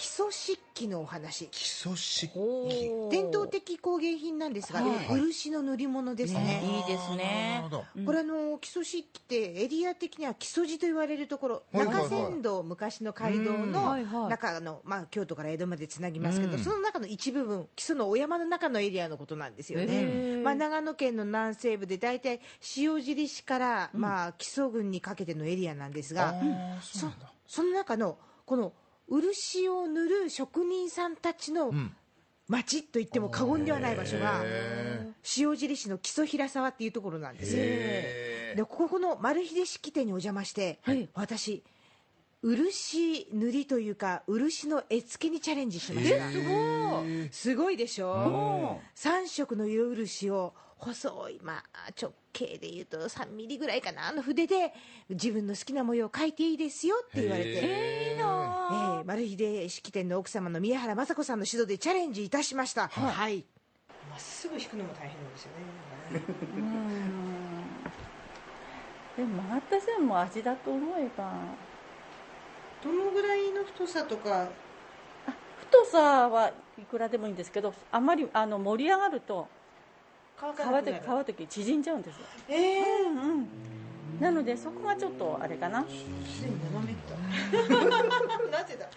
[0.00, 1.48] 基礎漆器のお話。
[1.48, 2.32] 基礎漆器。
[3.10, 5.20] 伝統的工芸品なんですが、はい。
[5.20, 6.62] 漆の塗り物ですね。
[6.64, 7.62] いいですね。
[8.06, 12.04] これあの基礎漆器ってエリア的には基礎地と言われるところ、はいはいはい。
[12.04, 13.72] 中山道昔の街道うん。
[13.72, 16.58] の中の、まあ、京都から江戸までつなぎますけど、うん。
[16.60, 20.42] その中の一部分基礎のお山の中のエリアのことなんですよへね、ー。
[20.42, 22.40] まあ、長野県の南西部で大体
[22.78, 26.34] 塩尻市から、まあ、木曽郡にかけてのエリアなんですが、
[26.80, 27.06] そ
[27.46, 28.72] その中のこの
[29.10, 31.94] 漆を塗る職人さんたちのうん。
[32.48, 35.06] 町と言っても過言ではない場所がへ
[35.38, 37.54] 塩尻市の木曽平沢っていうところなんです。
[37.54, 41.08] でここの丸秀式店にお邪魔して、はい。
[41.14, 41.62] 私
[42.42, 46.28] 漆塗りというか漆の絵付けにチャレンジしました。
[46.28, 47.28] すごい。
[47.30, 48.80] すごいでしょ？
[48.82, 54.72] う3色の色漆を細い、まあ、直径でいうと3ミリぐらいかなあの筆で
[55.10, 58.29] 自分の好きな模様を描いていいですよって言われて、いいな
[59.20, 62.88] えー、丸秀式典の奥様の宮原雅子さんの指導でチャレンジいたしました。
[62.88, 63.44] はい。
[64.08, 66.20] まっすぐ引くのも大変なんですよね。
[69.16, 71.32] でも私はもう味だと思えば。
[72.82, 74.48] どのぐらいの太さとか？
[75.60, 79.46] 太さはいくらでもいいんですけどあまりあの盛り上がると
[80.36, 83.48] 乾皮で皮の時縮んじゃうんですよ、ええうんうん、
[84.20, 85.82] なのでそこがちょっとあれかな。
[85.82, 88.48] すでに斜めった。
[88.58, 88.88] なぜだ？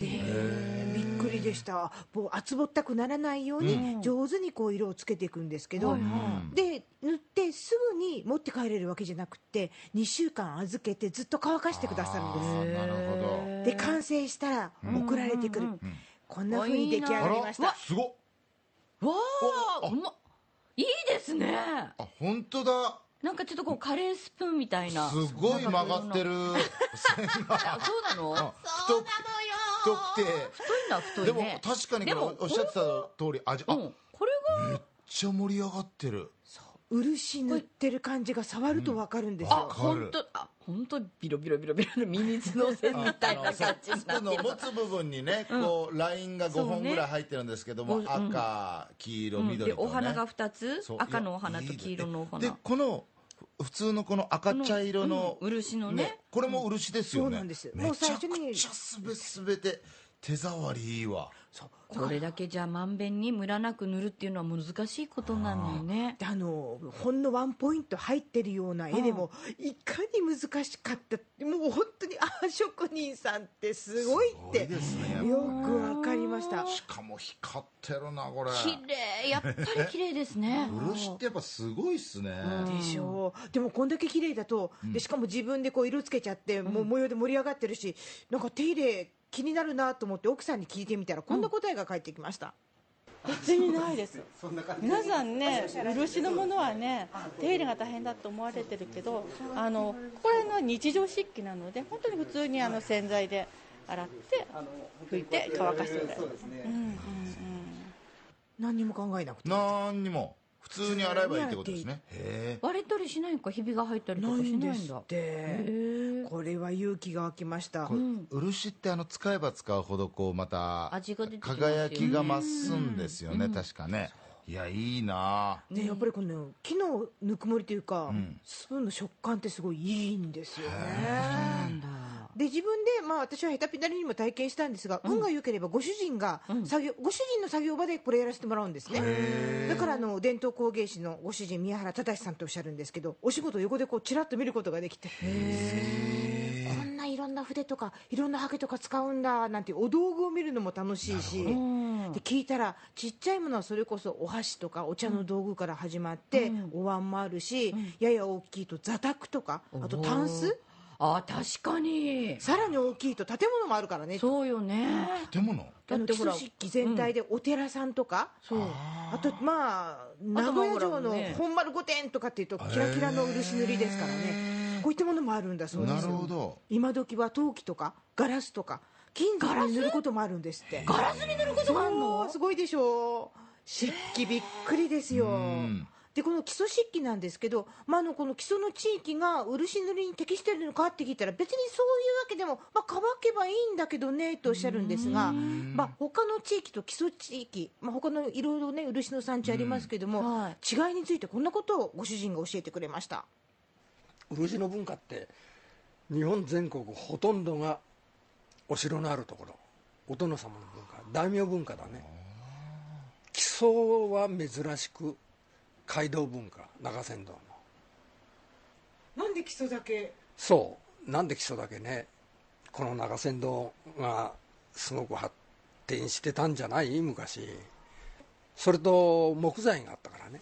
[0.00, 0.94] えー。
[0.94, 1.92] びっくりでした。
[2.14, 12.78] もう厚ぼったくならないように上手にこう色をつけていくんですけど、はいはで塗ってすぐに持って帰れるわけじゃなくて2週間預けてずっっと乾かしてくださるんです。
[12.78, 13.64] なるほど。
[13.64, 15.80] で完成したら送られてくる、うんうん
[16.26, 17.68] こんな風に出来上がりました。
[17.68, 18.06] あすごっ。
[19.02, 20.12] わあおあうま
[20.74, 21.54] いいですね。
[21.56, 25.08] あ本当だなんかちょっとこうカレースプーンみたいな。
[25.08, 26.30] すごい曲がってる。
[27.16, 29.04] 線があそうなのあ太く
[29.80, 30.22] 太くて。
[30.22, 32.80] 太いのは太いでもね確かにおっしゃってた
[33.16, 33.94] 通り味あめっうん。
[34.12, 34.32] これ
[34.74, 34.80] が？
[35.08, 36.30] ちゃ盛り上がってる。
[36.90, 40.00] 漆塗ってる感じが触ると分かるんですあよ、かる。
[40.02, 48.08] 本当あ本当ビロビロビロビロのミミズの線みたいな感じになってる持つ部分にねこうラインが5本ぐらい入ってるんですけどもそうね。
[48.16, 48.26] うん。
[48.28, 49.48] 赤黄色うん。
[49.48, 49.82] 緑とね。
[49.82, 50.82] でお花が2つ？
[50.82, 53.13] そう赤のお花と黄色のおで花このふ
[53.62, 56.18] 普通のこの赤茶色のうん漆のね。
[56.30, 57.30] これも漆ですよね。
[57.30, 59.82] そうなんですめもうちゃく最初にちゃすべすべて
[60.20, 61.30] 手触りいいわ
[61.88, 66.16] これだけじゃまんべんにムラなく塗るっていうのは難しいことなのよね。
[66.18, 75.28] であのほんのワンポイント入ってるような絵でもいかに難しかったもう本当にあ職人さんってすごいってすごいですね。
[75.28, 76.66] よくわかりました。
[76.66, 78.50] しかも光ってるなこれ。
[78.50, 79.28] 綺麗。
[79.30, 80.68] やっぱり綺麗ですね。
[80.92, 82.32] 漆ってやっぱすごいっすね。
[82.66, 83.32] でしょ。
[83.36, 87.94] うでもこんだけ綺麗だと、でしかも自分でこう色つけちゃって、もう模様で盛り上がってるし
[88.30, 92.54] なんか手入れ気になるなと思って奥さんに聞いてみたらこんな答えが返ってきました、
[93.26, 94.20] 別にないです。
[94.80, 97.08] 皆さんね 漆のものはね
[97.40, 103.48] 手入れが大変だと思われてるけどあのこれの日常漆器なので本当に普通にあの洗剤で
[103.88, 104.46] 洗って
[105.10, 106.96] 拭いて乾かしてください、うんうんうん。
[108.60, 112.02] 何にも考えなくてなんにも普通に洗えばいいってことですね。
[112.08, 112.58] へえ。
[112.62, 115.04] 割れたりしないのかひびが入ったりとなかしいんですっないんだへて。
[115.10, 116.26] え。
[116.28, 117.90] これは勇気が湧きました、
[118.30, 120.90] 漆ってあの使えば使うほどこうまた
[121.40, 123.50] 輝きが増すんですよね。
[123.50, 124.10] 確かね。
[124.46, 125.62] いやいいな。
[125.70, 128.40] ね、やっぱりこの木のぬくもりというか、ん。
[128.42, 130.74] スプーンの食感ってすごいいいんですよね。
[130.76, 131.88] なんだ
[132.36, 139.68] で自分で、まあ、私はヘタピタリにも体験したんですが、運が良ければご主人が作業、ご主人の作業場でこれやらせてもらうんですね。
[139.68, 152.12] だからあの伝統工芸士のご主人宮原忠さんとおっしゃるんですけどお仕事横でこうちらっと見ることができてこんないろんな筆とかいろんなハケとか使うんだなんてお道具を見るのも楽しいしうん。
[152.12, 160.58] で聞いたらちっちゃいものはそれこそお箸とかお茶の道具から始まって、お椀もあるし、やや大きいと座卓とかあとタンス
[160.98, 162.40] あ確かに。
[162.40, 164.18] さらに大きいと建物もあるからね。
[164.18, 165.08] そうよね。
[165.30, 165.64] 建物？
[165.86, 168.60] だってほら礎漆器全体でお寺さんとか、そう。
[168.60, 174.80] あとまあ名古屋城の本丸御殿とかっていうとキラキラの漆塗りですからね。
[174.82, 176.04] こういったものもあるんだそうでなす。
[176.04, 176.58] よるほど。
[176.70, 178.80] 今時は陶器とかガラスとか
[179.12, 180.84] 金属に塗ることもあるんですって。
[180.86, 183.38] ガラスに塗ることがあるそうのすごいでしょう。
[183.66, 185.26] 漆器びっくりですよ。
[185.26, 200.42] んでこの基礎漆器なんですけど、まあ、あのこの基礎の地域が漆塗りに適しているのかって聞いたら別にそういうわけでも、まあ、乾けばいいんだけどねとおっしゃるんですが、まあ、他の地域と基礎地域、まあ、他のいろいろね漆の産地ありますけども、うん。
[200.42, 200.56] はい。
[200.62, 203.24] 違いについてこんなことをご主人が教えてくれました。
[204.30, 205.28] 漆の文化って
[206.12, 207.80] 日本全国ほとんどが
[208.68, 209.56] お城のあるところ。
[210.06, 211.02] お殿様の文化。
[211.12, 212.04] 大名文化だね。
[213.32, 213.66] 基礎
[214.10, 215.16] は珍しく
[215.86, 217.38] 街道文化長船道の。
[219.24, 220.12] なんで基礎だけ？
[220.36, 221.10] そう。
[221.10, 222.06] なんで基礎だけね
[222.72, 224.32] この長船道が
[224.72, 225.32] すごく発
[225.86, 227.00] 展してたんじゃない？
[227.00, 227.48] 昔。
[228.56, 230.40] それと木材があったからね。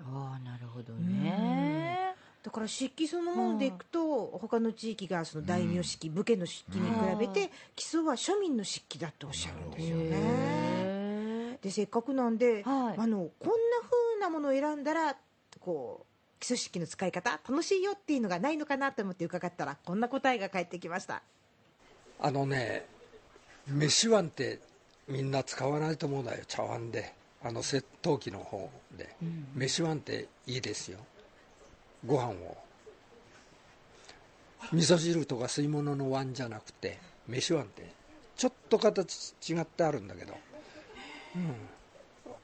[0.00, 2.14] ああなるほどね。
[2.42, 10.10] だから漆器そのものでいくと、他の地域がその大名漆器、武家の漆器に比べて、基礎は庶民の漆器だっておっしゃるんですよね。
[10.12, 12.98] へでせっかくなんで、はい。
[12.98, 13.88] あのこんな
[14.34, 15.16] ものを選んだら
[15.60, 21.22] こう基礎漆器の使い方楽しいよっていうのがないのかなと思って伺ったらこんな答えが返ってきました。
[22.20, 22.86] あのね
[23.66, 24.60] 飯碗って
[25.08, 27.14] みんな使わないと思うんだよ茶碗で。
[27.46, 29.14] あの窃盗機の方で、
[29.54, 30.98] 飯碗っていいですよ。
[32.06, 32.56] ご飯を。
[34.72, 36.98] 味噌汁とか吸い物の碗じゃなくて
[37.28, 37.92] 飯碗って
[38.34, 40.32] ちょっと形違ってあるんだけど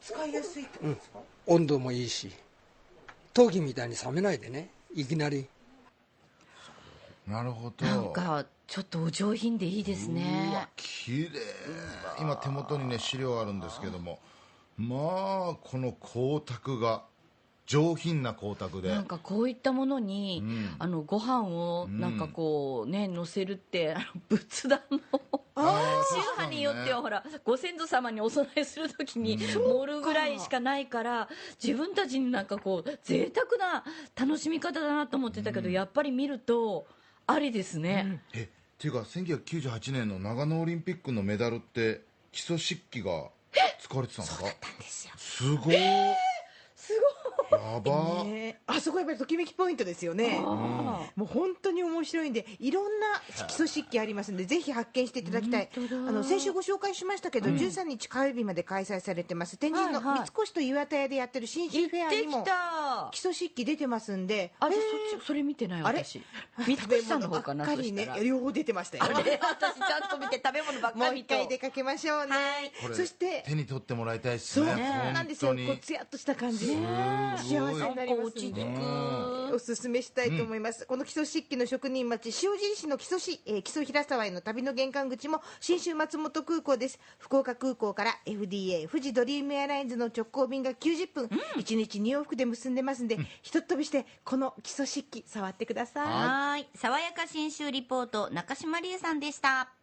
[0.00, 2.30] 使いやすいってことですか、温度もいいし
[3.32, 4.70] 陶器みたいに冷めないでね。
[4.94, 5.46] いきなり。
[7.28, 7.86] なるほど。
[7.86, 11.30] なんかちょっとお上品でいいですうわね綺麗。
[12.18, 14.18] 今手元にね資料あるんですけども。
[14.76, 17.04] まあこの光沢が
[17.66, 18.88] 上品な光沢で。
[18.88, 20.74] なんかこういったものに、うん。
[20.78, 25.19] あのご飯をなんかこうね乗せるってあの仏壇の
[25.60, 31.28] 宗派によってはほらご先祖様にお供えするときに盛るぐらいしかないから
[31.62, 33.84] 自分たちになんかこう贅沢な
[34.18, 36.86] 楽しみ方だなと思ってたけど、やっぱり見ると
[37.26, 38.48] ありですね、えっ
[38.78, 42.00] ていうか1998年の長野オリンピックのメダルって
[42.32, 43.28] 基礎漆器が
[43.78, 44.46] 使われてたんですか
[45.16, 46.29] すごいす
[47.74, 48.24] やば。
[48.24, 50.40] ねあそこやっぱりときめきポイントですよね。
[50.40, 55.68] もう本当に面白いんでいろんな基礎漆器ありますんでぜひ発見していただきたい。
[55.76, 55.78] あ
[56.12, 59.56] の先週ご紹介しましたけど、13日火曜日まで開催されてます。
[59.56, 63.08] 天神の三越と岩田屋でやってる新ごい州フェアにも行ってきた。
[63.12, 64.52] 基礎漆器出てますんで。
[64.60, 66.22] あれそっちそれ見てない私。
[66.58, 68.04] 三越さんの方かな食べ物ばっかりね。
[68.04, 68.22] そしたら。
[68.24, 69.04] 両方出てましたよ。
[69.04, 72.34] 私ちゃんと見て食べ物ばっもう一かりと回出かけましょうね、
[72.94, 75.48] そして手に取ってもらいたいですそうねなんですよ。
[75.50, 75.68] 本当に。
[75.68, 76.76] こうツヤっとした感じ
[77.50, 86.98] 幸せになりますんで落ち着くおすすめしたいと思います、この基礎漆器の職人町塩尻市の基礎市、えー、基礎平沢への旅の玄関口も信州松本空港です。
[87.18, 91.26] 福岡空港から FDA 富士ドリームエアラインズの直行便が90分、
[91.56, 96.06] 1日2往復で結んでますんで、ひとっ飛びしてこの基礎漆器触ってください。
[96.06, 96.68] はい。
[96.76, 99.79] 爽やか新州リポート中島理恵さんでした